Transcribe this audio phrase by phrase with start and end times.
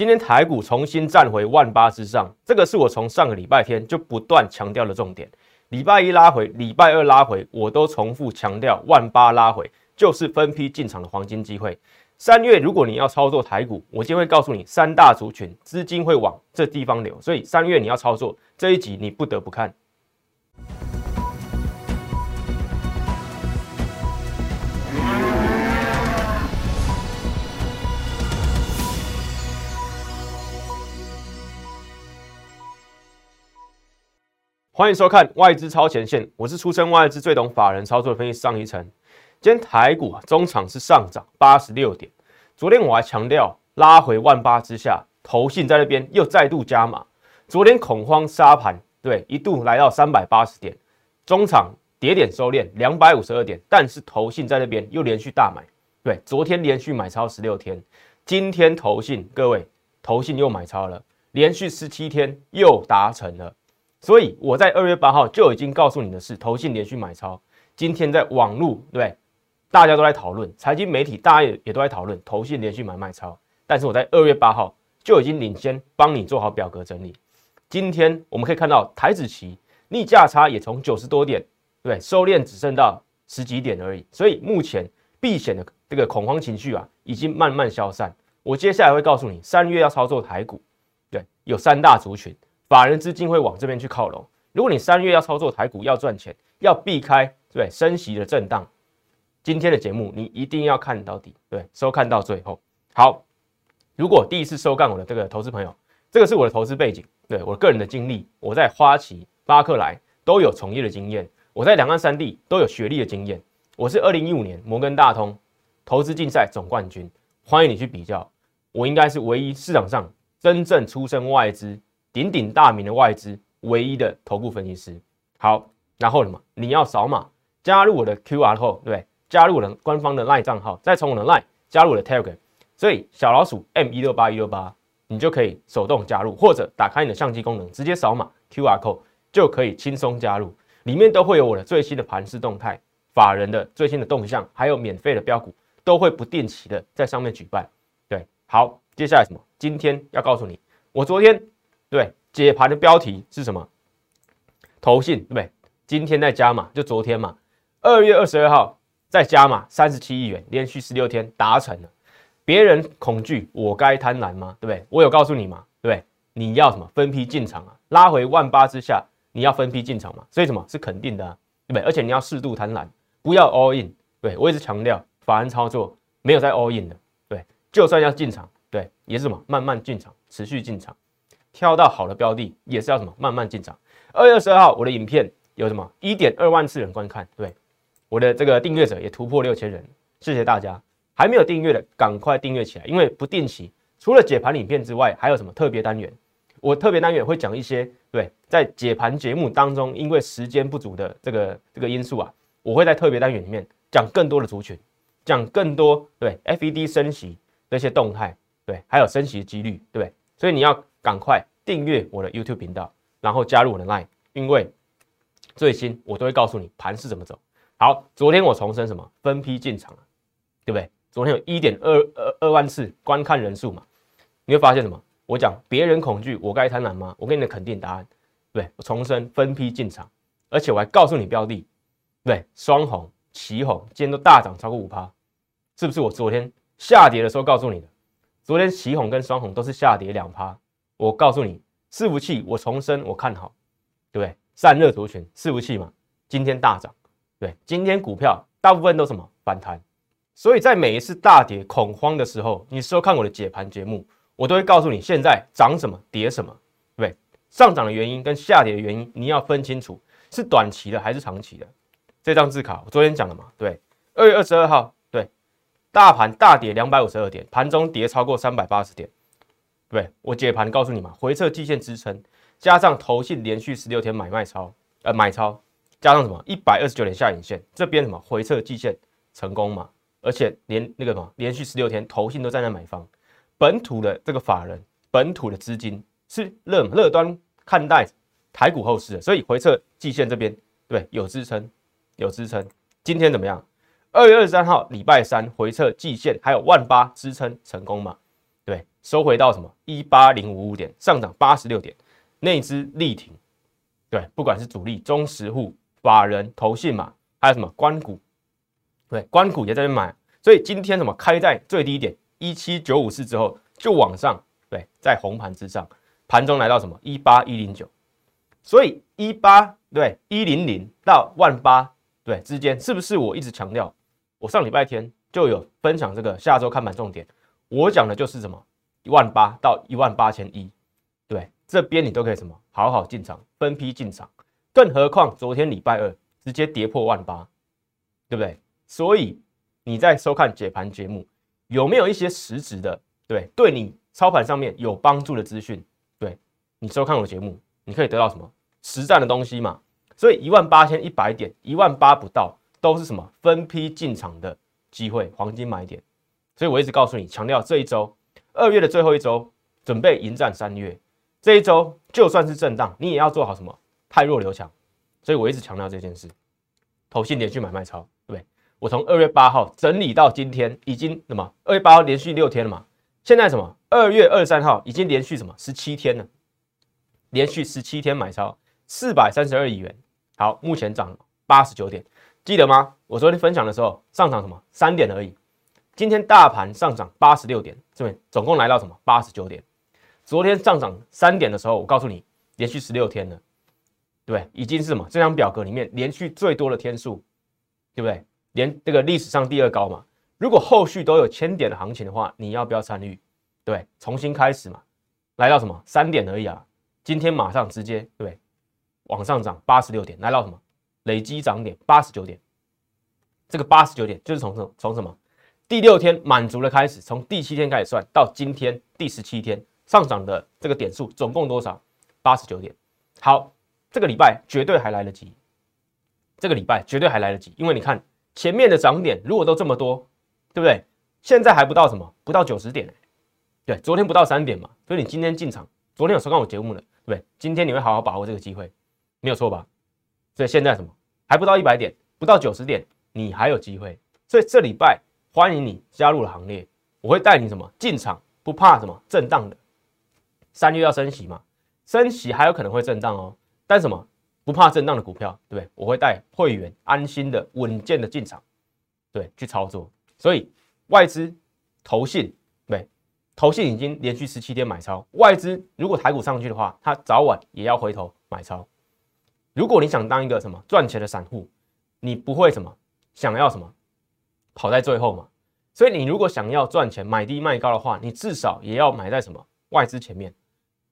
[0.00, 5.30] 今天台股重新站回万八之上，这个是我从上个礼拜天就不断强调的重点。
[5.68, 11.78] 礼拜一拉回，礼拜二拉回，我都重复强调，万八拉回就是分批进场的黄金机会。
[12.16, 19.70] 三月如果你要操作台股，我今天会告诉你三大族群资金会往这地方流，所以三月你要操作这一集你不得不看。
[34.80, 38.82] 欢迎收看外资超前线，我是出身外资最懂法人操作的分析师张一成。
[39.38, 42.10] 今天台股，中场是上涨八十六点。
[42.56, 47.04] 昨天我还强调拉回万八之下，投信在那边又再度加码。
[47.46, 50.74] 昨天恐慌杀盘，对，一度来到三百八十点，
[51.26, 55.62] 中场跌点收敛两百五十二点，但是投信在那边又连续大买，
[56.02, 57.78] 对，昨天连续买超十六天，
[58.24, 59.68] 今天投信各位
[60.02, 63.54] 投信又买超了，连续十七天又达成了。
[64.00, 67.40] 所以我在二月八号就已经告诉你的是，投信连续买超。
[67.76, 69.16] 今天在网络对，对
[69.70, 73.38] 大家都在讨论，财经媒体大家也也都在讨论投信连续买卖超。
[73.66, 77.14] 但是我在二月八号就已经领先帮你做好表格整理。
[77.68, 79.56] 今天我们可以看到台子期
[79.88, 81.40] 逆价差也从九十多点
[81.82, 84.04] 对对收敛只剩到十几点而已。
[84.10, 84.88] 所以目前
[85.20, 88.14] 避险的这个恐慌情绪啊，已经慢慢消散。
[88.42, 90.60] 我接下来会告诉你，三月要操作台股，
[91.10, 92.34] 对，有三大族群。
[92.70, 94.24] 法人资金会往这边去靠拢。
[94.52, 98.64] 如果你三月要操作台股要赚钱，要避开对升息的震荡，
[99.42, 102.60] 今天的节目你一定要看到底，对，收看到最后。
[102.94, 103.24] 好，
[103.96, 105.74] 如果第一次收看我的这个投资朋友，
[106.12, 113.42] 这个是我的投资背景，对我个人的经历，我在花旗、巴克莱都有从业的经验，我在两岸三地都有学历的经验。
[113.76, 115.36] 我是二零一五年摩根大通
[115.84, 117.10] 投资竞赛总冠军，
[117.42, 118.30] 欢迎你去比较，
[118.70, 121.76] 我应该是唯一市场上真正出身外资。
[122.12, 125.00] 鼎鼎大名的外资唯一的头部分析师，
[125.38, 126.40] 好，然后什么？
[126.54, 127.28] 你要扫码
[127.62, 129.06] 加入我的 Q R code，对？
[129.28, 132.36] 加入我的官方的 LINE 账号，再从我的 LINE 加入我的 Telegram，
[132.76, 134.74] 所以小老鼠 M 一六八一六八，
[135.06, 138.98] 你就可以手动加入，或者打开你的相机功能，直接扫码 Q R code
[139.30, 140.52] 就可以轻松加入。
[140.82, 142.80] 里面都会有我的最新的盘势动态、
[143.14, 145.54] 法人的最新的动向，还有免费的标股，
[145.84, 147.68] 都会不定期的在上面举办。
[148.08, 149.40] 对，好，接下来什么？
[149.58, 150.58] 今天要告诉你，
[150.90, 151.40] 我昨天。
[151.90, 153.68] 对，解盘的标题是什么？
[154.80, 155.50] 投信对不对？
[155.88, 157.36] 今天在加码，就昨天嘛，
[157.80, 158.78] 二月二十二号
[159.08, 161.88] 在加码三十七亿元，连续十六天达成了。
[162.44, 164.56] 别人恐惧，我该贪婪吗？
[164.60, 164.86] 对不对？
[164.88, 166.04] 我有告诉你吗，对对？
[166.32, 166.88] 你要什么？
[166.94, 170.24] 分批进场啊，拉回万八之下，你要分批进场嘛。
[170.30, 171.24] 所以什么是肯定的，
[171.66, 171.82] 对不对？
[171.82, 172.86] 而且你要适度贪婪，
[173.20, 173.92] 不要 all in。
[174.20, 176.96] 对我一直强调，法人操作没有在 all in 的，
[177.28, 180.96] 对，就算要进场，对，也是什么慢慢进场，持续进场。
[181.52, 183.76] 挑到好的标的也是要什么慢慢进场。
[184.12, 187.54] 二月二十二号，我的影片有什么一点二万次人观看，对，
[188.08, 189.84] 我的这个订阅者也突破六千人，
[190.20, 190.80] 谢谢大家。
[191.14, 196.10] 还没有订阅的，赶快订阅起来，因为不定期除了解盘影片之外，还有什么特别单元？
[196.60, 202.32] 我特别单元会讲一些，对，在解盘节目当中，因为时间不足的这个这个因素啊，
[202.62, 204.78] 我会在特别单元里面讲更多的族群，
[205.24, 207.38] 讲更多对 FED 升息
[207.68, 210.12] 的一些动态，对，还有升息的几率，对？
[210.36, 210.84] 所以你要。
[211.02, 214.70] 赶快订阅我的 YouTube 频道，然后加入我的 Line，因为
[215.54, 217.38] 最新我都会告诉你盘是怎么走。
[217.78, 219.10] 好，昨天我重申什么？
[219.22, 219.96] 分批进场
[220.64, 220.90] 对不对？
[221.10, 223.82] 昨天有一点二二二万次观看人数嘛，
[224.44, 225.02] 你会发现什么？
[225.26, 227.14] 我讲别人恐惧，我该贪婪吗？
[227.18, 228.06] 我给你的肯定答案，
[228.52, 230.10] 对，我重申分批进场，
[230.50, 231.66] 而且我还告诉你标的，
[232.24, 235.10] 对，双红、旗红今天都大涨超过五趴，
[235.76, 236.00] 是不是？
[236.00, 237.86] 我昨天下跌的时候告诉你的，
[238.44, 240.56] 昨天旗红跟双红都是下跌两趴。
[241.00, 241.58] 我告诉你，
[241.90, 243.54] 伺服器，我重申，我看好，
[244.12, 244.36] 对不对？
[244.54, 245.90] 散热族群，伺服器嘛，
[246.28, 246.94] 今天大涨，
[247.38, 249.82] 对，今天股票大部分都什么反弹，
[250.34, 254.06] 所以在每一次大跌恐慌的时候，你收看我的解盘节目，
[254.36, 256.54] 我都会告诉你现在涨什么，跌什么，
[256.96, 257.16] 对对？
[257.48, 259.98] 上涨的原因跟下跌的原因，你要分清楚，
[260.30, 261.66] 是短期的还是长期的。
[262.22, 263.80] 这张字卡我昨天讲了嘛，对，
[264.12, 265.30] 二月二十二号，对，
[265.90, 269.08] 大盘大跌两百五十二点，盘中跌超过三百八十点。
[269.90, 272.22] 对，我解盘告诉你嘛，回撤季线支撑，
[272.60, 274.72] 加上投信连续十六天买卖超，
[275.02, 275.60] 呃买超，
[276.00, 278.96] 加上什么一百二十九点下影线，这边什么回撤季线
[279.34, 279.90] 成功嘛，
[280.20, 283.04] 而且连那个什么连续十六天投信都在那买方，
[283.58, 288.06] 本土的这个法人，本土的资金是乐乐端看待
[288.52, 290.56] 台股后市的，所以回撤季线这边
[290.86, 291.68] 对有支撑，
[292.14, 292.64] 有支撑。
[293.02, 293.60] 今天怎么样？
[294.12, 298.16] 二月二十三号礼拜三回撤季线还有万八支撑成功嘛？
[298.70, 299.68] 对，收回到什么？
[299.84, 301.92] 一八零五五点，上涨八十六点，
[302.38, 303.32] 内资力挺，
[304.08, 308.20] 对，不管是主力、中实户、法人、投信嘛，还有什么关股，
[309.08, 315.84] 对，关股也在这买，所以今天什么开在最低点一七九五四之后就往上，对，在红盘之上，
[316.28, 316.96] 盘中来到什么？
[317.02, 317.90] 一八一零九，
[318.62, 322.40] 所以一八对一零零到万八对？
[322.42, 323.92] 之间，是不是我一直强调？
[324.38, 327.26] 我上礼拜天就有分享这个下周看盘重点，
[327.70, 328.62] 我讲的就是什么
[329.04, 330.70] 一万八到一万八千一，
[331.26, 334.28] 对，这边你都可以什么好好进场，分批进场，
[334.74, 336.14] 更何况昨天礼拜二
[336.44, 337.48] 直接跌破万八，
[338.28, 338.60] 对不对？
[338.86, 339.40] 所以
[339.84, 341.26] 你在收看解盘节目，
[341.68, 345.82] 有没有一些实质的，对，对你操盘上面有帮助的资讯？
[346.18, 346.36] 对
[346.78, 348.52] 你收看我节目，你可以得到什么
[348.82, 349.80] 实战的东西嘛？
[350.14, 352.56] 所以一万八千一百点，一万八不到。
[352.82, 354.56] 都是什么分批进场的
[354.90, 356.02] 机会，黄金买点。
[356.56, 358.16] 所以我一直告诉你，强调这一周
[358.52, 359.52] 二月的最后一周，
[359.84, 360.98] 准备迎战三月。
[361.40, 364.70] 这一周就算是震荡，你也要做好什么太弱留强。
[365.22, 366.28] 所以我一直强调这件事。
[367.08, 368.46] 投信连续买卖超，对不对？
[368.78, 371.52] 我从二月八号整理到今天，已经什么？
[371.64, 372.84] 二月八号连续六天了嘛？
[373.24, 373.76] 现在什么？
[373.88, 375.54] 二月二十三号已经连续什么？
[375.58, 376.26] 十七天了，
[377.30, 378.56] 连续十七天买超
[378.86, 379.94] 四百三十二亿元。
[380.36, 382.04] 好，目前涨八十九点。
[382.44, 382.94] 记得吗？
[383.06, 385.34] 我昨天分享的时候上涨什么三点而已，
[386.00, 389.62] 今天大盘上涨八十六点，这边总共来到什么八十九点。
[390.24, 392.24] 昨天上涨三点的时候，我告诉你
[392.56, 393.38] 连续十六天了，
[394.24, 394.48] 对？
[394.54, 397.22] 已经是什么这张表格里面连续最多的天数，
[397.94, 398.24] 对不对？
[398.52, 400.02] 连这个历史上第二高嘛。
[400.38, 403.20] 如果后续都有千点的行情的话，你要不要参与？
[403.62, 404.80] 对，重新开始嘛。
[405.36, 406.64] 来到什么三点而已啊？
[407.04, 408.38] 今天马上直接对，
[409.08, 410.58] 往上涨八十六点，来到什么？
[411.02, 412.40] 累积涨点八十九点，
[413.50, 415.14] 这个八十九点就是从什从什么
[415.70, 421.80] 第六天满足了开始，从第七天开始算到今天第十七天上涨的这个点数总共多少？
[422.22, 422.74] 八十九点。
[423.20, 423.52] 好，
[423.88, 425.32] 这个礼拜绝对还来得及，
[426.38, 428.02] 这个礼拜绝对还来得及，因为你看
[428.34, 430.04] 前面的涨点如果都这么多，
[430.52, 430.84] 对不对？
[431.22, 432.92] 现在还不到什么，不到九十点，
[433.64, 435.64] 对，昨天不到三点嘛，所以你今天进场，
[435.94, 437.24] 昨天有收看我节目的，对不对？
[437.38, 438.68] 今天你会好好把握这个机会，
[439.20, 439.64] 没有错吧？
[440.34, 440.90] 所以现在什么
[441.28, 443.96] 还不到一百点，不到九十点，你还有机会。
[444.26, 445.00] 所以这礼拜
[445.32, 446.66] 欢迎你加入了行列，
[447.00, 449.56] 我会带你什么进场，不怕什么震荡的。
[450.52, 451.40] 三月要升息嘛，
[451.86, 454.04] 升息还有可能会震荡哦，但什么
[454.42, 455.70] 不怕震荡的股票，对不对？
[455.76, 458.42] 我会带会员安心的、稳健的进场，
[459.12, 459.88] 对，去操作。
[460.18, 460.50] 所以
[460.88, 461.32] 外资、
[461.84, 462.34] 投信，
[462.66, 462.88] 对，
[463.36, 468.66] 投信已经连续十七天买超，外资如果台股上去的话，它早晚也要回头买超。
[469.52, 471.48] 如果你想当一个什么赚钱的散户，
[472.00, 472.76] 你不会什么
[473.14, 473.72] 想要什么
[474.54, 475.28] 跑在最后嘛？
[475.72, 480.34] 所以你如果想要赚钱买低卖高的话，你至少也要买在什么外资前面，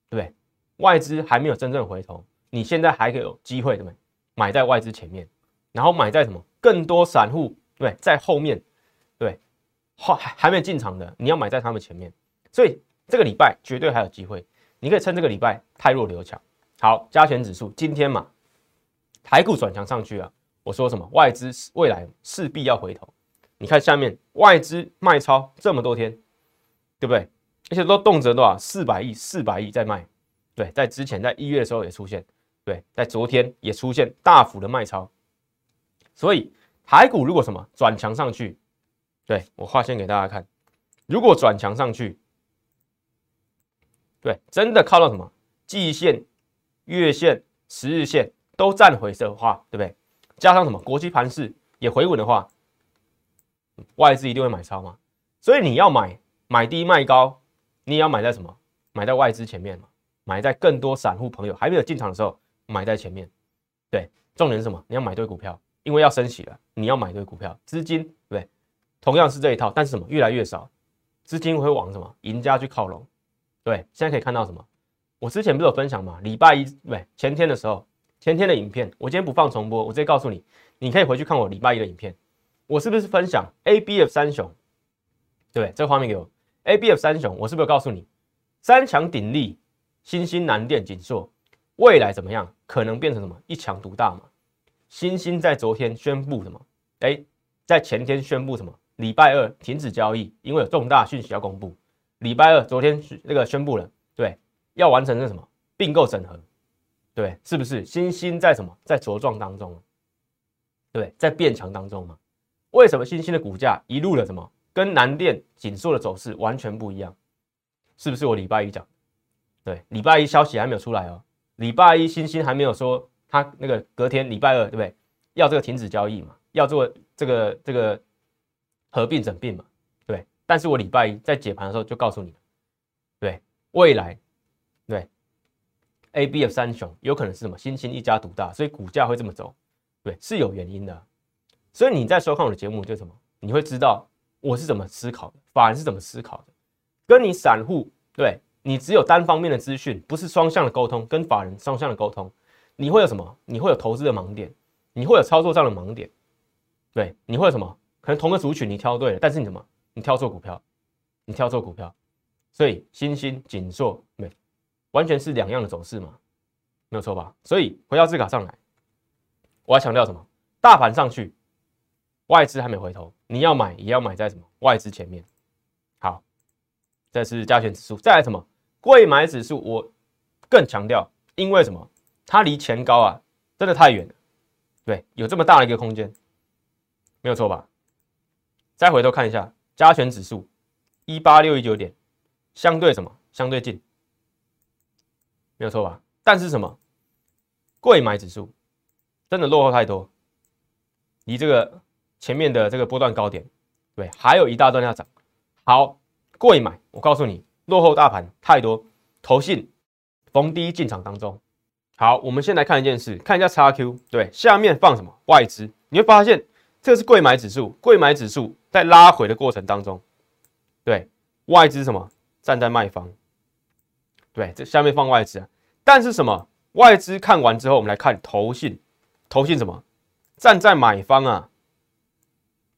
[0.08, 0.32] 对？
[0.76, 3.96] 外资还没有真正回头，你现在还可以有机会，对不对？
[4.34, 5.28] 买在外资前面，
[5.72, 8.62] 然后买在什么更多散户对在后面，
[9.18, 9.38] 对
[9.96, 12.12] 还还没进场的，你要买在他们前面。
[12.52, 14.46] 所以这个礼拜绝对还有机会，
[14.78, 16.40] 你可以趁这个礼拜太弱留强。
[16.80, 18.26] 好，加权指数今天嘛。
[19.24, 20.32] 台股转强上去啊！
[20.62, 21.06] 我说什么？
[21.12, 23.06] 外资未来势必要回头。
[23.58, 26.10] 你看下面外资卖超这么多天，
[26.98, 27.28] 对不对？
[27.70, 30.06] 而且都动辄多少四百亿、四百亿在卖。
[30.54, 32.24] 对，在之前在一月的时候也出现，
[32.64, 35.10] 对，在昨天也出现大幅的卖超。
[36.14, 36.52] 所以
[36.84, 38.58] 台股如果什么转强上去，
[39.26, 40.46] 对我画线给大家看，
[41.06, 42.18] 如果转强上去，
[44.20, 45.30] 对，真的靠到什么
[45.66, 46.24] 季线、
[46.86, 48.32] 月线、十日线。
[48.58, 49.94] 都站回的话，对不对？
[50.36, 52.44] 加上什么国际盘势也回稳的话，
[53.96, 54.96] 外资一定会买超嘛。
[55.40, 57.40] 所以你要买买低卖高，
[57.84, 58.56] 你也要买在什么？
[58.92, 59.86] 买在外资前面嘛，
[60.24, 63.30] 买在更多散户朋友还没有进场的时候，买在前面。
[63.90, 64.84] 对，重点是什么？
[64.88, 67.58] 你要买对股票，因为要升息了，你要买对股票。
[67.64, 68.48] 资金对不对？
[69.00, 70.04] 同样是这一套，但是什么？
[70.08, 70.68] 越来越少，
[71.24, 73.06] 资金会往什么赢家去靠拢。
[73.62, 74.64] 对，现在可以看到什么？
[75.18, 76.20] 我之前不是有分享嘛？
[76.22, 77.86] 礼拜一对前天的时候。
[78.20, 80.42] 前天的影片，我今天不放重播，我直接告诉你，
[80.80, 82.12] 你可以回去看我礼拜一的影片。
[82.68, 84.54] 我是不是分享 A B F 三雄？
[85.54, 86.30] 对，这个画面给我
[86.64, 88.06] A B F 三雄，我是不是告诉你，
[88.60, 89.58] 三强鼎立，
[90.02, 91.32] 新兴南电锦硕，
[91.76, 92.46] 未来怎么样？
[92.66, 94.20] 可能变成什么一强独大嘛？
[94.90, 96.66] 新兴在昨天宣布什么？
[96.98, 97.18] 哎，
[97.64, 98.78] 在前天宣布什么？
[98.96, 101.74] 礼拜二停止交易，因为有重大讯息要公布。
[102.18, 104.38] 礼拜二昨天那个宣布了，对，
[104.74, 106.38] 要完成这什么并购整合。
[107.14, 109.82] 对，是不是新兴在什么在茁壮当中？
[110.92, 112.18] 对，在变强当中嘛？
[112.70, 117.14] 为什么新兴的股价一路的什么跟南电紧缩的走势完全不一样？
[117.96, 118.86] 是不是我礼拜一讲？
[119.64, 121.22] 对，礼拜一消息还没有出来哦，
[121.56, 124.94] 礼拜一星星还没有说他那个隔天礼拜二对不对？
[125.34, 128.00] 要这个停止交易嘛，要做这个这个
[128.90, 129.64] 合并整并嘛，
[130.06, 130.26] 对。
[130.46, 132.34] 但是我礼拜一在解盘的时候就告诉你，
[133.20, 133.40] 对，
[133.72, 134.18] 未来
[134.86, 135.06] 对
[136.12, 137.58] A B F 三雄有可能是什么？
[137.58, 139.54] 新兴一家独大，所以股价会这么走，
[140.02, 141.06] 对，是有原因的。
[141.78, 143.14] 所以你在收看我的节目就什么？
[143.38, 144.04] 你会知道
[144.40, 146.46] 我是怎么思考的，法人是怎么思考的，
[147.06, 152.28] 跟你散户对你只有单方面的资讯，不是双向的沟通，跟法人双向的沟通，
[152.74, 153.38] 你会有什么？
[153.44, 154.52] 你会有投资的盲点。
[154.92, 156.10] 你会有操作上的盲点，
[156.92, 157.78] 对，你会有什么？
[158.00, 159.64] 可能同个族群你挑对了，但是你怎么？
[159.92, 160.60] 你挑错股票，
[161.26, 161.94] 你挑错股票，
[162.50, 164.28] 所以新兴、紧缩没
[164.90, 166.18] 完全是两样的走势嘛，
[166.88, 167.32] 没有错吧？
[167.44, 168.52] 所以回到字卡上来，
[169.64, 170.26] 我要强调什么？
[170.60, 171.32] 大盘上去，
[172.28, 174.42] 外资还没回头，你要买也要买在什么？
[174.60, 175.22] 外资前面。
[175.98, 176.22] 好，
[177.12, 178.46] 这是加权指数，再来什么？
[178.80, 179.92] 贵买指数，我
[180.48, 181.90] 更强调，因为什么？
[182.24, 183.20] 它离前高啊，
[183.58, 184.14] 真的太远了。
[184.84, 186.12] 对，有这么大的一个空间，
[187.20, 187.68] 没有错吧？
[188.76, 190.46] 再回头看一下加权指数
[191.04, 191.94] 一八六一九点，
[192.54, 193.18] 相对什么？
[193.32, 193.82] 相对近，
[195.56, 196.00] 没有错吧？
[196.22, 196.78] 但是什么？
[197.80, 198.52] 贵买指数
[199.30, 200.10] 真的落后太多，
[201.24, 201.80] 离这个
[202.20, 203.44] 前面的这个波段高点，
[203.94, 205.06] 对，还有一大段要涨。
[205.64, 205.98] 好，
[206.38, 208.84] 贵买，我告诉你，落后大盘太多，
[209.22, 209.70] 投信
[210.32, 211.38] 逢低进场当中。
[211.96, 215.68] 好，我们先来看一件事，看一下叉 Q，对，下面放什么外资？
[215.88, 216.44] 你会发现
[216.80, 220.00] 这是贵买指数，贵买指数在拉回的过程当中，
[220.84, 221.08] 对，
[221.46, 222.08] 外资什么
[222.40, 223.10] 站在卖方，
[224.32, 225.48] 对，这下面放外资啊。
[225.82, 228.78] 但是什么外资看完之后，我们来看投信，
[229.28, 229.82] 投信什么
[230.36, 231.47] 站在买方啊？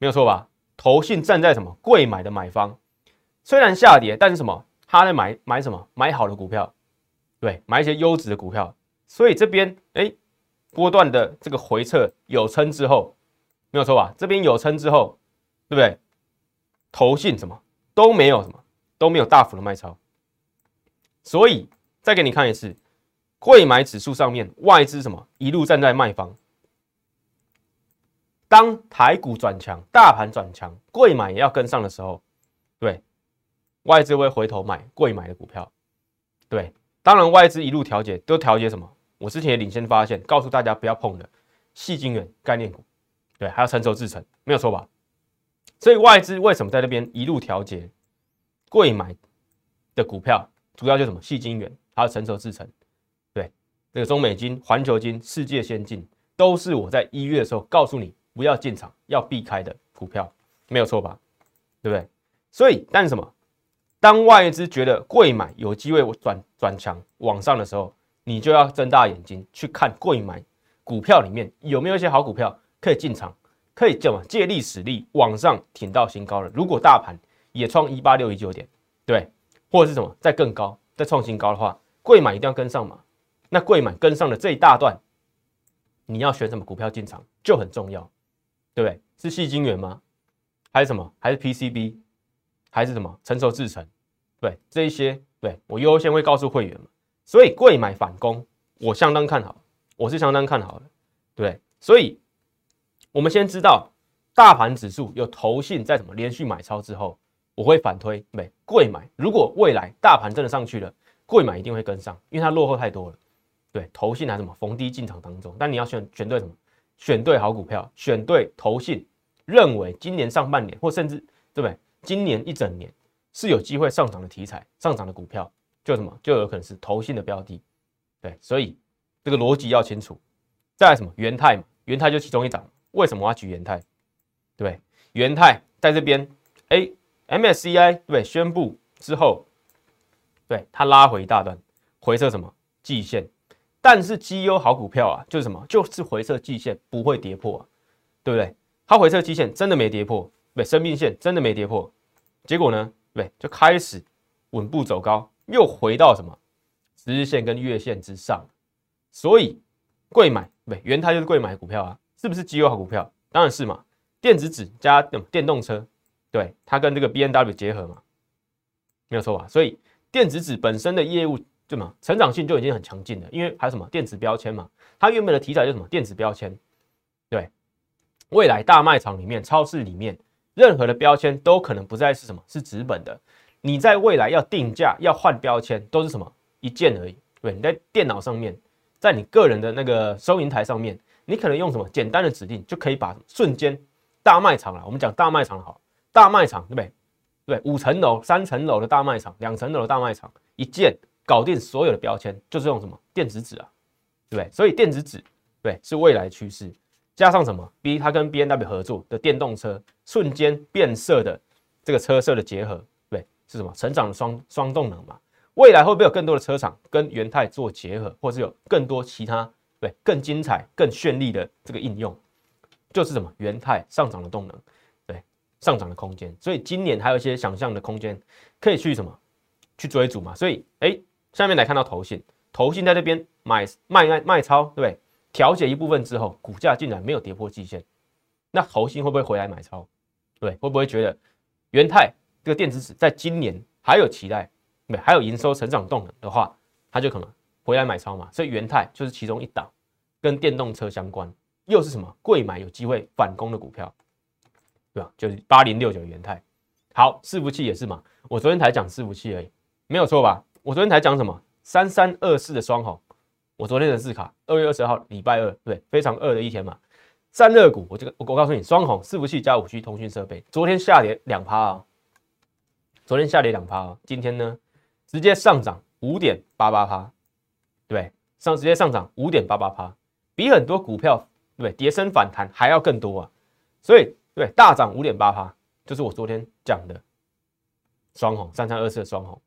[0.01, 0.49] 没有错吧？
[0.79, 2.75] 投信站在什么贵买的买方，
[3.45, 6.73] 虽然下跌，但是什么他在买买什么买好的股票，
[7.39, 8.75] 对，买一些优质的股票。
[9.07, 10.11] 所以这边哎，
[10.71, 13.15] 波段的这个回撤有撑之后，
[13.71, 14.15] 没有错吧？
[14.17, 15.19] 这边有撑之后，
[15.69, 15.99] 对不对？
[16.91, 17.61] 投信什么
[17.93, 18.59] 都没有，什么
[18.97, 19.99] 都没有大幅的卖超。
[21.23, 21.69] 所以
[22.01, 22.75] 再给你看一次，
[23.39, 26.35] 贵买指数上面外资什么一路站在卖方。
[28.51, 32.21] 当台股转强，大盘转强，贵买也要跟上的时候，
[32.81, 33.01] 对，
[33.85, 35.71] 外资会回头买贵买的股票。
[36.49, 38.93] 对，当然外资一路调节都调节什么？
[39.19, 41.31] 我之前也领先发现，告诉大家不要碰的
[41.75, 42.85] 细晶圆概念股，
[43.39, 44.85] 对，还要成熟制成，没有错吧？
[45.79, 47.89] 所以外资为什么在那边一路调节
[48.69, 49.15] 贵买
[49.95, 52.69] 的股票，主要就什么细晶圆，还有成熟制成，
[53.33, 53.49] 对，
[53.93, 56.05] 这个中美金、环球金、世界先进，
[56.35, 60.33] 都是我在一月的时候告诉你不要进场，要避开的股票，
[60.69, 61.19] 没有错吧？
[61.83, 62.09] 对不对？
[62.51, 63.35] 所以，但是什么？
[63.99, 67.95] 当外资觉得贵买有机会转转强往上的时候，
[68.25, 70.43] 你就要睁大眼睛去看贵买
[70.85, 73.37] 股票里面有没有一些好股票可以进场，
[73.75, 76.51] 可以叫嘛借力使力往上挺到新高了。
[76.55, 77.15] 如果大盘
[77.53, 78.67] 也创一八六一九点，
[79.05, 79.29] 对，
[79.71, 82.99] 或者是什么再更高再创新高的话，贵买一定要跟上嘛。
[83.49, 84.99] 那贵买跟上的这一大段，
[86.07, 88.09] 你要选什么股票进场就很重要，
[88.75, 89.01] 对不对？
[89.19, 90.01] 是细晶圆吗？
[90.73, 91.13] 还是什么？
[91.19, 91.97] 还是 PCB？
[92.71, 93.87] 还是什么成熟制程？
[94.41, 96.87] 对，这一些对我优先会告诉会员嘛。
[97.25, 98.47] 所以贵买反攻，
[98.79, 99.61] 我相当看好，
[99.97, 100.87] 我是相当看好的，
[101.35, 101.61] 对。
[101.81, 102.21] 所以，
[103.11, 103.91] 我们先知道
[104.35, 107.19] 大盘指数有投信在什么连续买超之后，
[107.55, 109.09] 我会反推没贵买。
[109.17, 110.93] 如果未来大盘真的上去了，
[111.27, 113.17] 贵买一定会跟上，因为它落后太多了。
[113.73, 116.55] 对，投信还什么逢低进场当中，但你要选选对什么？
[117.01, 119.05] 选对好股票，选对投信
[119.45, 121.19] 认为今年上半年或甚至
[121.53, 121.77] 对不对？
[122.03, 122.89] 今年一整年
[123.33, 125.51] 是有机会上涨的题材，上涨的股票。
[125.83, 127.61] 就什么就有可能是投信的标的，
[128.21, 128.77] 对，所以
[129.25, 130.21] 这个逻辑要清楚。
[130.77, 132.65] 再来什么元泰嘛，元泰就其中一档。
[132.91, 133.83] 为什么我要举元泰？
[134.57, 134.79] 对，
[135.13, 136.29] 元泰在这边，
[136.69, 136.87] 哎
[137.29, 139.47] ，MSCI 对宣布之后，
[140.47, 141.59] 对它拉回一大段，
[141.99, 143.27] 回撤什么季线？
[143.81, 147.67] 但是绩优好股票啊，就是什么，就是回撤季线不会跌破，
[148.23, 148.55] 对不对？
[148.87, 151.91] 它回撤季线真的没跌破，对，生命线真的没跌破，
[152.45, 154.03] 结果呢，对，就开始
[154.51, 155.31] 稳步走高。
[155.47, 156.39] 又回到什么
[156.97, 158.47] 十日线跟月线之上，
[159.11, 159.61] 所以
[160.09, 163.11] 贵买对，原它就是贵买股票啊，是不是绩优好股票？
[163.31, 163.85] 当然是嘛，
[164.21, 165.85] 电子纸加电动车，
[166.31, 168.01] 对，它跟这个 B N W 结合嘛，
[169.09, 169.49] 没有错吧？
[169.49, 169.79] 所以
[170.13, 171.39] 电子纸本身的业务
[171.71, 171.95] 对吗？
[172.03, 176.53] 成长性就已经很强劲了，因为还有什么电子标签嘛，它原本的题材就是什么电子标签，
[177.29, 177.49] 对，
[178.31, 180.19] 未来大卖场里面、超市里面
[180.55, 183.17] 任何的标签都可能不再是什么是纸本的。
[183.61, 187.17] 你在未来要定价、要换标签，都是什么一键而已。
[187.41, 188.59] 对，你在电脑上面，
[188.99, 193.81] 在你个人的那个收银台上面，你可能用什么简单的指令，就可以把瞬间
[194.25, 194.83] 大卖场了。
[194.85, 196.93] 我们讲大卖场好，大卖场对不对？
[197.47, 200.97] 对，五层楼、三层楼的大卖场，两层楼的大卖场，一键
[201.27, 203.69] 搞定所有的标签，就是用什么电子纸啊，
[204.29, 204.49] 对？
[204.53, 205.23] 所以电子纸
[205.63, 206.73] 对是未来趋势，
[207.15, 211.41] 加上什么 B 它跟 B N W 合作的电动车，瞬间变色的
[211.83, 215.19] 这个车色的结合，对，是什么成长的双双动能嘛？
[215.55, 222.17] 未来会不会有更多的车厂跟元泰做结合，或是有更多其他对更精彩、更绚丽的这个应用？
[222.93, 224.59] 就是什么元泰上涨的动能，
[225.07, 225.23] 对
[225.61, 226.35] 上涨的空间。
[226.41, 228.21] 所以今年还有一些想象的空间，
[228.59, 229.17] 可以去什么
[229.77, 230.35] 去追逐嘛？
[230.35, 230.99] 所以哎，
[231.33, 232.23] 下面来看到投信，
[232.53, 234.99] 投信在这边买卖卖卖超，对不对？
[235.33, 237.85] 调节一部分之后，股价竟然没有跌破季线，
[238.51, 239.87] 那投信会不会回来买超？
[240.39, 241.17] 对，会不会觉得
[241.71, 244.51] 元泰这个电子纸在今年还有期待？
[245.05, 246.53] 还有营收成长动能的话，
[246.91, 247.29] 它就可能
[247.63, 248.29] 回来买超嘛。
[248.33, 249.71] 所以元泰就是其中一档
[250.21, 251.33] 跟电动车相关，
[251.67, 253.95] 又是什么贵买有机会反攻的股票，
[254.93, 255.13] 对吧？
[255.17, 256.43] 就是八零六九元泰。
[256.93, 258.03] 好，伺服器也是嘛。
[258.29, 259.49] 我昨天才讲伺服器而已，
[259.87, 260.43] 没有错吧？
[260.63, 261.43] 我昨天才讲什么？
[261.63, 263.01] 三三二四的双红，
[263.57, 266.77] 我昨天的字卡二月二十号礼拜二，对，非常二的一天嘛。
[267.33, 271.85] 散热股，我这个我我告诉你，双红伺服器加五 G 通讯设备，昨天下跌两趴啊，
[273.07, 274.59] 昨天下跌两趴啊，今天呢？
[275.07, 277.11] 直接上涨五点八八趴，
[277.89, 279.95] 对，上直接上涨五点八八趴，
[280.35, 281.27] 比很多股票
[281.57, 283.31] 对跌升反弹还要更多啊，
[283.81, 287.01] 所以对大涨五点八趴，就是我昨天讲的
[288.15, 289.41] 双红三三二四的双红，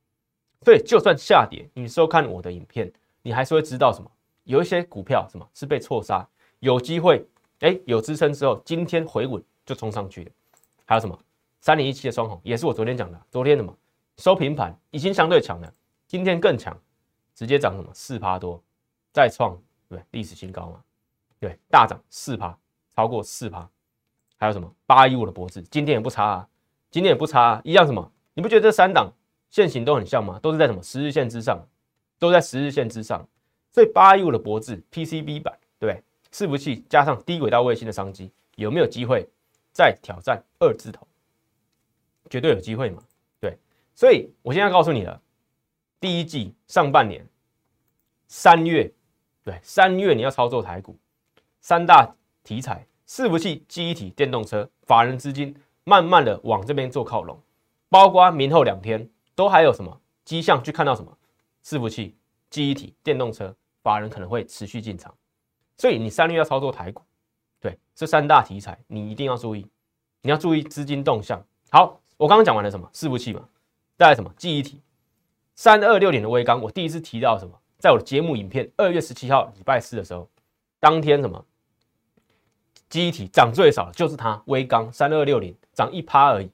[0.64, 2.92] 对就算下跌，你收看我的影片，
[3.22, 4.10] 你还是会知道什么？
[4.44, 6.28] 有一些股票什么是被错杀，
[6.60, 7.26] 有机会
[7.60, 10.32] 哎有支撑之后，今天回稳就冲上去了，
[10.86, 11.18] 还有什么
[11.60, 13.76] 三零一七的双红，也是我昨天讲的，昨天什么？
[14.18, 15.74] 收平盘已经相对强了，
[16.08, 16.78] 今天更强，
[17.34, 18.62] 直接涨什么四趴多，
[19.12, 19.58] 再创
[19.90, 20.84] 对历史新高嘛？
[21.40, 22.58] 对，大涨四趴，
[22.96, 23.68] 超过四趴。
[24.38, 26.48] 还有什么八一五的脖子，今天也不差啊，
[26.92, 28.12] 今天也不差啊，一样什么？
[28.34, 29.12] 你不觉得这三档
[29.54, 30.40] 线型都很像吗？
[30.42, 31.64] 都是在什么十日线之上，
[32.18, 33.24] 都在十日线之上。
[33.72, 36.04] 所以八一五的脖子 PCB 版，对不对？
[36.32, 39.30] 伺服器加上低轨道卫星的商机，有没有机会
[39.72, 41.08] 再挑战二字头？
[42.32, 43.04] 绝对有机会嘛？
[43.40, 43.56] 对
[43.94, 45.22] 所以，我现在告诉你了，
[46.00, 47.24] 第一季上半年
[48.28, 48.92] 三月，
[49.44, 50.98] 对三月你要操作台股，
[51.62, 57.40] 三大题材：伺服器、记忆体、电动车，法人资金慢慢的往这边做靠拢，
[57.88, 61.18] 包括明后两天都还有什么迹象去看到什么
[61.64, 62.16] 伺服器、
[62.50, 65.14] 记忆体、电动车，法人可能会持续进场。
[65.78, 67.02] 所以你三月要操作台股，
[67.60, 69.68] 对这三大题材你一定要注意，
[70.22, 71.44] 你要注意资金动向。
[71.72, 73.48] 好，我刚刚讲完了什么伺服器嘛？
[73.98, 74.82] 带来什么记忆体？
[75.56, 77.60] 三二六点的微钢，我第一次提到什么？
[77.80, 80.30] 在我的节目影片二月十七号礼拜四的时候，
[80.80, 81.44] 当天什么
[82.88, 86.50] 记忆体涨最少的就是它，微钢三二六零涨一趴而已，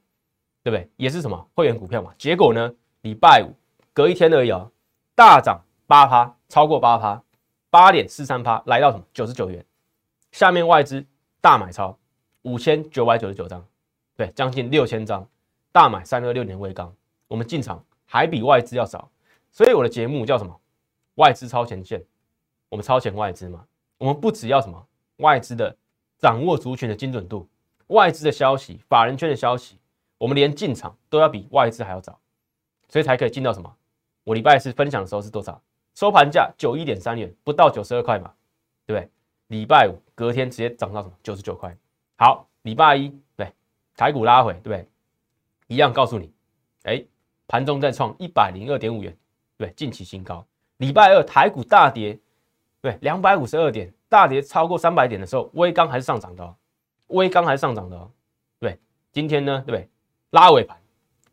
[0.63, 0.89] 对不对？
[0.97, 2.13] 也是什么会员股票嘛？
[2.17, 3.53] 结果呢，礼拜五
[3.93, 4.71] 隔一天而已哦，
[5.15, 7.23] 大涨八趴，超过八趴，
[7.69, 9.65] 八点四三趴，来到什么九十九元？
[10.31, 11.05] 下面外资
[11.41, 11.97] 大买超
[12.43, 13.65] 五千九百九十九张，
[14.15, 15.27] 对，将近六千张，
[15.71, 16.93] 大买三二六年微钢。
[17.27, 19.09] 我们进场还比外资要少，
[19.51, 20.59] 所以我的节目叫什么？
[21.15, 22.03] 外资超前线，
[22.69, 23.65] 我们超前外资嘛。
[23.97, 25.75] 我们不只要什么外资的
[26.17, 27.47] 掌握族群的精准度，
[27.87, 29.77] 外资的消息、法人圈的消息，
[30.19, 32.19] 我们连进场都要比外资还要早，
[32.87, 33.75] 所以才可以进到什么？
[34.23, 35.59] 我礼拜四分享的时候是多少？
[35.95, 38.31] 收盘价九一点三元，不到九十二块嘛，
[38.85, 39.09] 对不对？
[39.47, 41.15] 礼拜五隔天直接涨到什么？
[41.23, 41.75] 九十九块。
[42.17, 43.51] 好，礼拜一对
[43.95, 44.87] 台股拉回，对不对？
[45.65, 46.31] 一样告诉你，
[46.83, 47.03] 哎。
[47.51, 49.17] 盘中再创一百零二点五元，
[49.57, 50.45] 对，近期新高。
[50.77, 52.15] 礼拜二台股大跌，
[52.79, 56.55] 对，两百五十二点，大跌超过三百点的时候，微钢还是上涨的哦，
[57.07, 58.11] 微钢还是上涨的哦。
[58.59, 58.79] 对，
[59.11, 59.89] 今天呢，对不对？
[60.31, 60.77] 拉尾盘，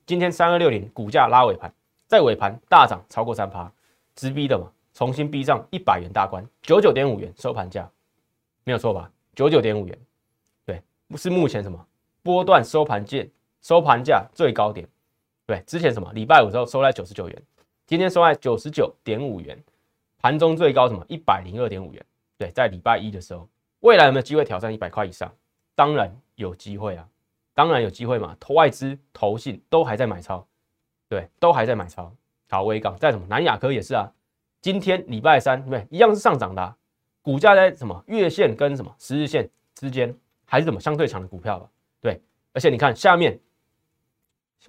[0.06, 1.70] 今天三二六零股价拉尾盘，
[2.06, 3.70] 在尾盘大涨超过三趴，
[4.14, 7.90] 直逼的嘛，重新逼上一百元大关，九九点五元收盘价，
[8.64, 9.12] 没有错吧？
[9.34, 9.98] 九九点五元，
[10.64, 10.82] 对，
[11.14, 11.86] 是目前什么
[12.22, 13.22] 波段收盘价
[13.60, 14.88] 收盘价最高点。
[15.44, 17.42] 对，之前什么礼拜五时候收在九十九元，
[17.86, 19.62] 今天收在九十九点五元，
[20.22, 22.02] 盘中最高什么一百零二点五元。
[22.38, 23.46] 对，在礼拜一的时候，
[23.80, 25.30] 未来有没有机会挑战一百块以上？
[25.74, 27.06] 当然有机会啊，
[27.56, 28.36] 当然有机会嘛。
[28.38, 30.46] 投外资、投信都还在买超，
[31.08, 32.14] 对，都还在买超。
[32.50, 33.26] 好，威港在什么？
[33.26, 34.12] 南亚科也是啊，
[34.60, 36.76] 今天礼拜三对，一样是上涨的，
[37.22, 40.14] 股价在什么月线跟什么十日线之间，
[40.44, 41.70] 还是什么相对强的股票吧？
[42.02, 42.20] 对，
[42.52, 43.40] 而且你看下面。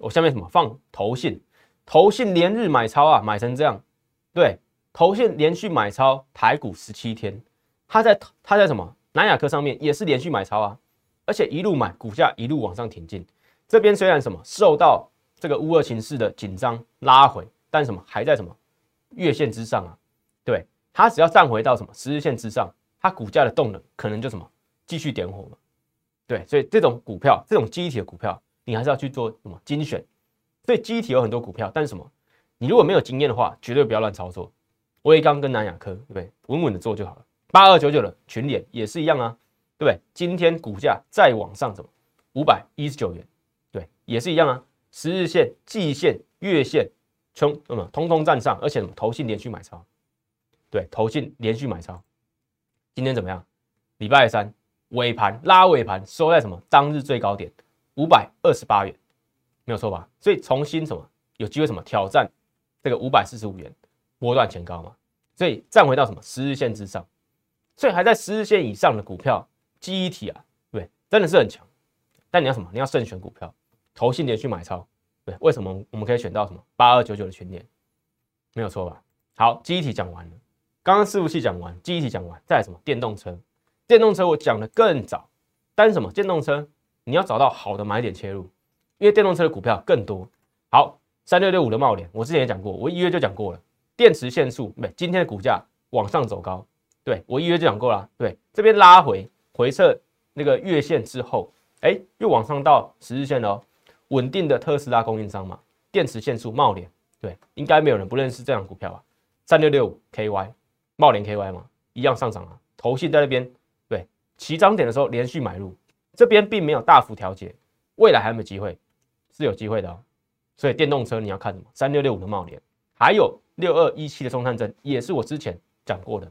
[0.00, 1.42] 我下面什么放投信？
[1.84, 3.82] 投信连日买超啊，买成这样，
[4.34, 4.58] 对，
[4.92, 7.42] 投信连续买超台股十七天，
[7.88, 10.78] 他在他在什么南亚科上面也是连续买超啊，
[11.28, 13.22] 而且一路买，股价一路往上挺进。
[13.68, 15.06] 这边虽然什么受到
[15.38, 18.50] 这个乌俄情势的紧张拉回，但什么还在什么
[19.10, 19.92] 月线之上啊，
[20.42, 22.66] 对，它只要站回到什么十日线之上，
[22.98, 24.50] 它股价的动能可能就什么
[24.86, 25.58] 继续点火了。
[26.26, 30.02] 对，所以这种股票，这种记忆体的股票，你还是要去做什么精选。
[30.64, 32.10] 所以记忆体有很多股票，但是什么，
[32.56, 34.50] 你如果没有经验的话，绝对不要乱操作。
[35.02, 36.32] 威刚跟南亚科，对不对？
[36.46, 37.24] 稳稳的做就好了。
[37.50, 39.36] 八二九九的群联也是一样啊，
[39.78, 39.98] 对不对？
[40.12, 41.88] 今天股价再往上，怎么
[42.34, 43.26] 五百一十九元，
[43.70, 44.62] 对，也是一样啊。
[44.90, 46.86] 十日线、季线、月线，
[47.34, 49.82] 冲那么通通站上，而且什么投信连续买超，
[50.68, 52.02] 对，投信连续买超。
[52.94, 53.42] 今天怎么样？
[53.98, 54.52] 礼拜三。
[54.92, 56.58] 尾盘拉尾盘收在什么？
[56.70, 57.52] 当日最高点
[57.96, 58.94] 五百二十八元，
[59.66, 60.08] 没有错吧？
[60.18, 62.26] 所以重新什么有机会什么挑战
[62.82, 63.70] 这个五百四十五元
[64.18, 64.96] 波段前高嘛？
[65.36, 67.06] 所以站回到什么十日线之上，
[67.76, 69.46] 所以还在十日线以上的股票
[69.80, 71.66] 记忆体啊，对，真的是很强。
[72.30, 72.68] 但你要什么？
[72.72, 73.52] 你要慎选股票，
[73.94, 74.86] 投信连续买超，
[75.24, 77.64] 对，为什么我们可以选到什么八二九九的全年？
[78.54, 79.02] 没有错吧？
[79.36, 80.32] 好，记忆体讲完了，
[80.82, 83.38] 刚刚伺服器讲完，记忆体讲完，再来什么电动车？
[83.86, 85.28] 电动车我讲的更早，
[85.74, 86.12] 但是什么？
[86.12, 86.68] 电动车
[87.04, 88.42] 你要找到好的买点切入，
[88.98, 90.28] 因为电动车的股票更多。
[90.70, 93.60] 好，三六六五的茂联，我之前也讲过，我一月就讲过了。
[93.96, 96.66] 电池限速，对，今天的股价往上走高，
[97.02, 98.08] 对我一月就讲过了。
[98.18, 99.92] 对，这边拉回回撤
[100.34, 103.60] 那个月线之后，哎，又往上到十日线了，
[104.08, 105.58] 稳定的特斯拉供应商嘛，
[105.90, 106.88] 电池线数茂联，
[107.20, 109.02] 对，应该没有人不认识这样股票啊。
[109.46, 110.52] 三六六五 KY，
[110.94, 113.50] 茂联 KY 嘛，一样上涨啊，头信在那边。
[113.88, 115.74] 对起涨点的时候连续买入，
[116.14, 117.52] 这边并没有大幅调节，
[117.96, 118.78] 未来还有没有机会？
[119.32, 119.98] 是有机会的哦。
[120.56, 121.64] 所以电动车你要看什么？
[121.74, 122.62] 三六六五的茂联，
[122.94, 126.30] 还有六二一七的中探针，也是我之前讲过的。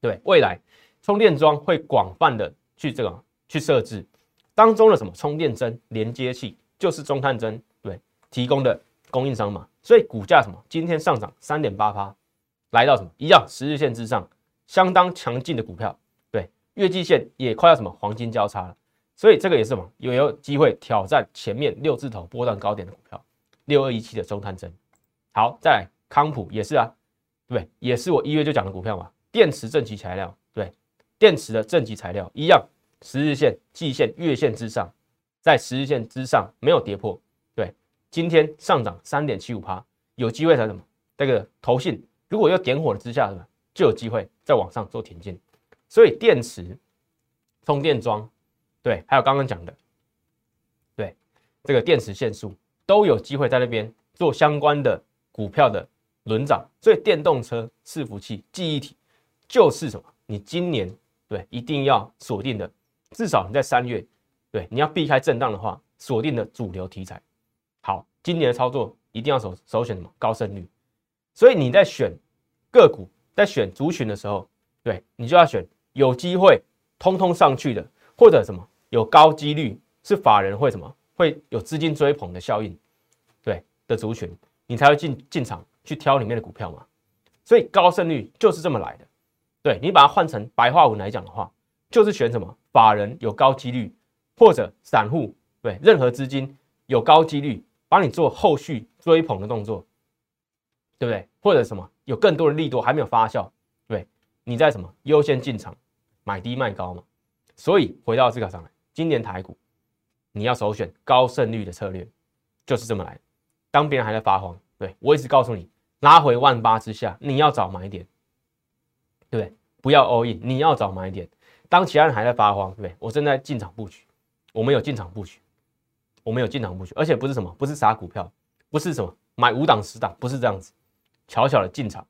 [0.00, 0.58] 对，未来
[1.02, 4.06] 充电桩会广泛的去这个去设置，
[4.54, 9.68] 当中的什么充电针连接器就是中探针对提供的供应商嘛。
[9.82, 10.56] 所以股价什么？
[10.68, 12.14] 今天上涨三点八趴，
[12.70, 13.10] 来到什么？
[13.18, 14.24] 一样十日线之上，
[14.68, 15.98] 相当强劲的股票。
[16.30, 18.76] 对月季线也快要什么黄金交叉了，
[19.16, 23.20] 所以这个也是什么有有机会挑战前面六字头波段高点的股票，
[23.64, 24.72] 六二一七的中探针。
[25.32, 26.88] 好，再来康普也是啊，
[27.48, 27.68] 对？
[27.80, 30.72] 也是我一月就讲的股票嘛，电池正极材料，对，
[31.22, 32.60] 电池的正极材料一样，
[33.02, 34.92] 十日线、季线、月线之上，
[35.40, 37.16] 在十日线之上没有跌破，
[37.54, 37.72] 对，
[38.10, 39.80] 今天上涨三点七五趴，
[40.16, 40.82] 有机会在什么？
[41.16, 43.46] 这个投信如果要点火了之下，是吧？
[43.72, 45.38] 就有机会再往上做挺进。
[45.88, 46.76] 所以电池、
[47.64, 48.28] 充电桩，
[48.82, 49.72] 对，还有刚刚讲的，
[50.96, 51.14] 对，
[51.62, 52.52] 这个电池线速
[52.84, 55.88] 都有机会在那边做相关的股票的
[56.24, 56.68] 轮涨。
[56.80, 58.96] 所以电动车、伺服器、记忆体
[59.46, 60.04] 就是什么？
[60.26, 60.92] 你今年
[61.32, 62.70] 对一定要锁定的，
[63.12, 64.04] 至少你在三月，
[64.50, 67.18] 对，你要避开震荡的话，锁定的主流题材。
[67.80, 70.12] 好，今年的操作一定要首首选什么？
[70.18, 70.68] 高胜率。
[71.32, 72.12] 所以你在选
[72.70, 74.46] 个股、在选族群的时候，
[74.82, 75.66] 对你就要选。
[75.94, 76.62] 有机会
[76.98, 82.74] 通通上去的，或者什么有高几率是法人会什么会有资金追捧的效应，
[83.42, 84.30] 对的族群，
[84.66, 86.86] 你才会进进场去挑里面的股票嘛。
[87.44, 89.06] 所以高胜率就是这么来的。
[89.62, 91.50] 对你把它换成白话文来讲的话，
[91.90, 93.94] 就是选什么法人有高几率，
[94.36, 99.86] 或者散户对任何资金有高几率帮你做后续追捧的动作，
[100.98, 101.28] 对不对？
[101.40, 103.48] 或者什么有更多的力度还没有发酵，
[103.86, 104.06] 对，
[104.44, 105.74] 你在什么优先进场。
[106.24, 107.02] 买低卖高嘛，
[107.56, 109.58] 所以回到这个上来，今年台股
[110.30, 112.08] 你要首选高胜率的策略，
[112.64, 113.18] 就是这么来。
[113.72, 118.06] 当别人还在发慌，对我一直告诉你，拉回万八之下，你要找买点，
[119.32, 119.56] 对不对？
[119.80, 121.26] 不要 all in，你要找买点。
[121.70, 122.94] 当其他人还在发慌，对不对？
[122.98, 124.04] 我正在进场布局，
[124.52, 125.40] 我们有进场布局，
[126.22, 128.30] 我们有进场布局，而且不是什么，不是傻股票，
[128.68, 130.70] 不是什么买五档十档，不是这样子，
[131.26, 132.06] 悄悄的进场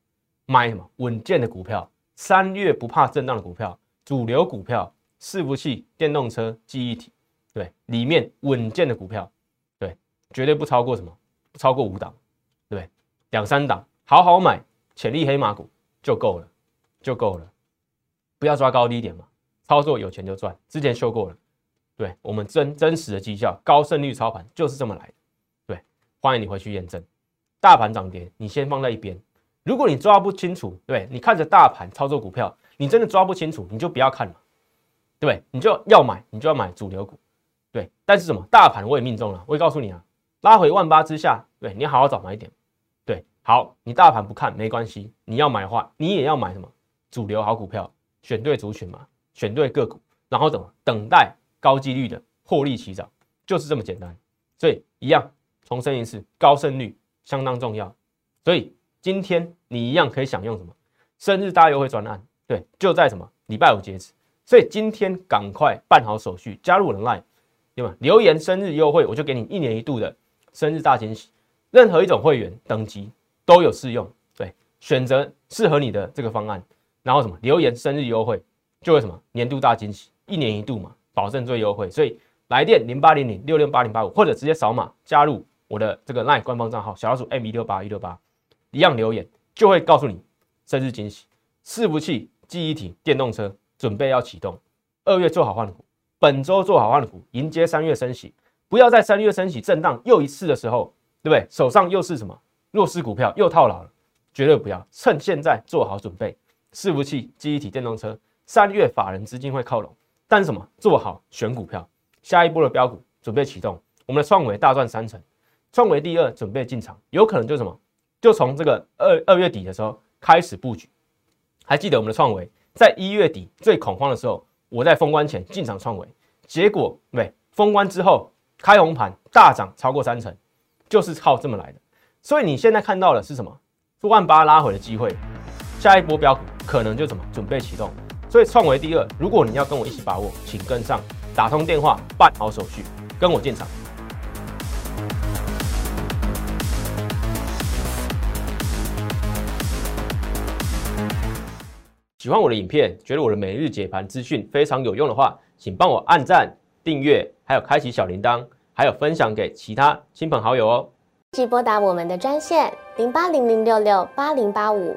[0.47, 3.79] 买什么稳健的股票，三月不怕震荡的股票。
[4.05, 7.13] 主流股票、伺服器、电动车、记忆体，
[7.55, 9.31] 对，里面稳健的股票，
[9.79, 9.97] 对，
[10.35, 11.17] 绝对不超过什么，
[11.53, 12.13] 不超过五档，
[12.69, 12.91] 对
[13.31, 14.61] 两三档，好好买，
[14.97, 15.71] 潜力黑马股
[16.03, 16.49] 就够了，
[17.03, 17.53] 就够了，
[18.38, 19.27] 不要抓高低点嘛，
[19.65, 21.37] 操作有钱就赚，之前说过了，
[21.97, 25.15] 对我们真真实的绩效，高胜率操盘就是这么来的，
[25.67, 25.83] 对，
[26.21, 27.03] 欢迎你回去验证，
[27.61, 29.21] 大盘涨跌你先放在一边，
[29.62, 32.57] 如果你抓不清楚，对你看着大盘操作股票。
[32.79, 34.35] 你真的抓不清楚，你就不要看了，
[35.21, 35.45] 对不对？
[35.53, 37.17] 你就要买，你就要买主流股，
[37.71, 37.88] 对。
[38.05, 38.45] 但是什么？
[38.51, 40.03] 大盘我也命中了，我也告诉你啊，
[40.41, 42.51] 拉回万八之下，对，你好好找买点。
[43.05, 46.67] 对，好，你大盘不看没关系，你要买的话，你也要买什么
[47.12, 47.88] 主流好股票，
[48.22, 53.09] 选对族群嘛，选对个股，然后等等待高几率的获利起涨，
[53.46, 54.16] 就是这么简单。
[54.59, 55.31] 所以一样，
[55.64, 57.94] 重申一次，高胜率相当重要。
[58.44, 60.75] 所以今天你一样可以享用什么
[61.18, 62.20] 生日大优惠专案？
[62.46, 64.12] 对，就在什么礼拜五截止。
[64.46, 67.22] 所以今天赶快办好手续，加入我的 Line，
[67.75, 67.94] 对吧？
[68.01, 70.14] 留言生日优惠，我就给你一年一度的
[70.53, 71.29] 生日大惊喜。
[71.70, 73.11] 任何一种会员等级
[73.44, 76.62] 都有适用，对，选择适合你的这个方案，
[77.03, 78.43] 然后什么留言生日优惠，
[78.81, 81.91] 就会什么年度大惊喜，一年一度嘛，保证最优惠。
[81.91, 88.19] 所以来电零八零零六六八零八五，或者直接扫码加入我的这个 LINE 官方账号小老鼠 M 一六八一六八，
[88.71, 90.21] 一样留言就会告诉你
[90.67, 91.27] 生日惊喜。
[91.65, 94.59] 伺服器、记忆体、电动车准备要启动，
[95.05, 95.85] 二月做好换股，
[96.19, 98.35] 本周做好换股，迎接三月升息，
[98.69, 100.93] 不要在三月升息震荡又一次的时候。
[101.25, 101.47] 对不对？
[101.49, 102.37] 手上又是什么
[102.73, 103.88] 弱势股票，又套牢了，
[104.35, 106.37] 绝对不要趁现在做好准备。
[106.73, 109.95] 伺服器、记忆体、电动车，三月法人资金会靠拢，
[110.27, 110.67] 但是什么？
[110.79, 111.89] 做好选股票，
[112.23, 113.81] 下一波的标股准备启动。
[114.07, 115.21] 我们的创维大赚三成，
[115.73, 117.79] 创维第二准备进场，有可能就什么？
[118.21, 120.89] 就从这个二二月底的时候开始布局。
[121.65, 126.09] 还记得我们的创维在一月底最恐慌的时候，我在封关前进场创维，
[126.47, 130.37] 结果对封关之后开红盘大涨超过三成。
[130.89, 131.81] 就是靠这么来的，
[132.21, 133.59] 所以你现在看到的是什么？
[134.03, 135.09] 万八拉回的机会，
[135.83, 137.90] 下一波标股可能就怎么准备启动。
[138.31, 141.01] 所以创维第二，如果你要跟我一起把握，请跟上，
[141.35, 142.85] 打通电话办好手续，
[143.18, 143.66] 跟我进场。
[152.18, 156.49] 喜欢我的影片，觉得我的每日解盘资讯非常有用的话，请帮我按赞、
[156.85, 158.47] 订阅，还有开启小铃铛。
[158.73, 160.88] 还有分享给其他亲朋好友哦。
[161.33, 164.97] 即拨打我们的专线零八零零六六八零八五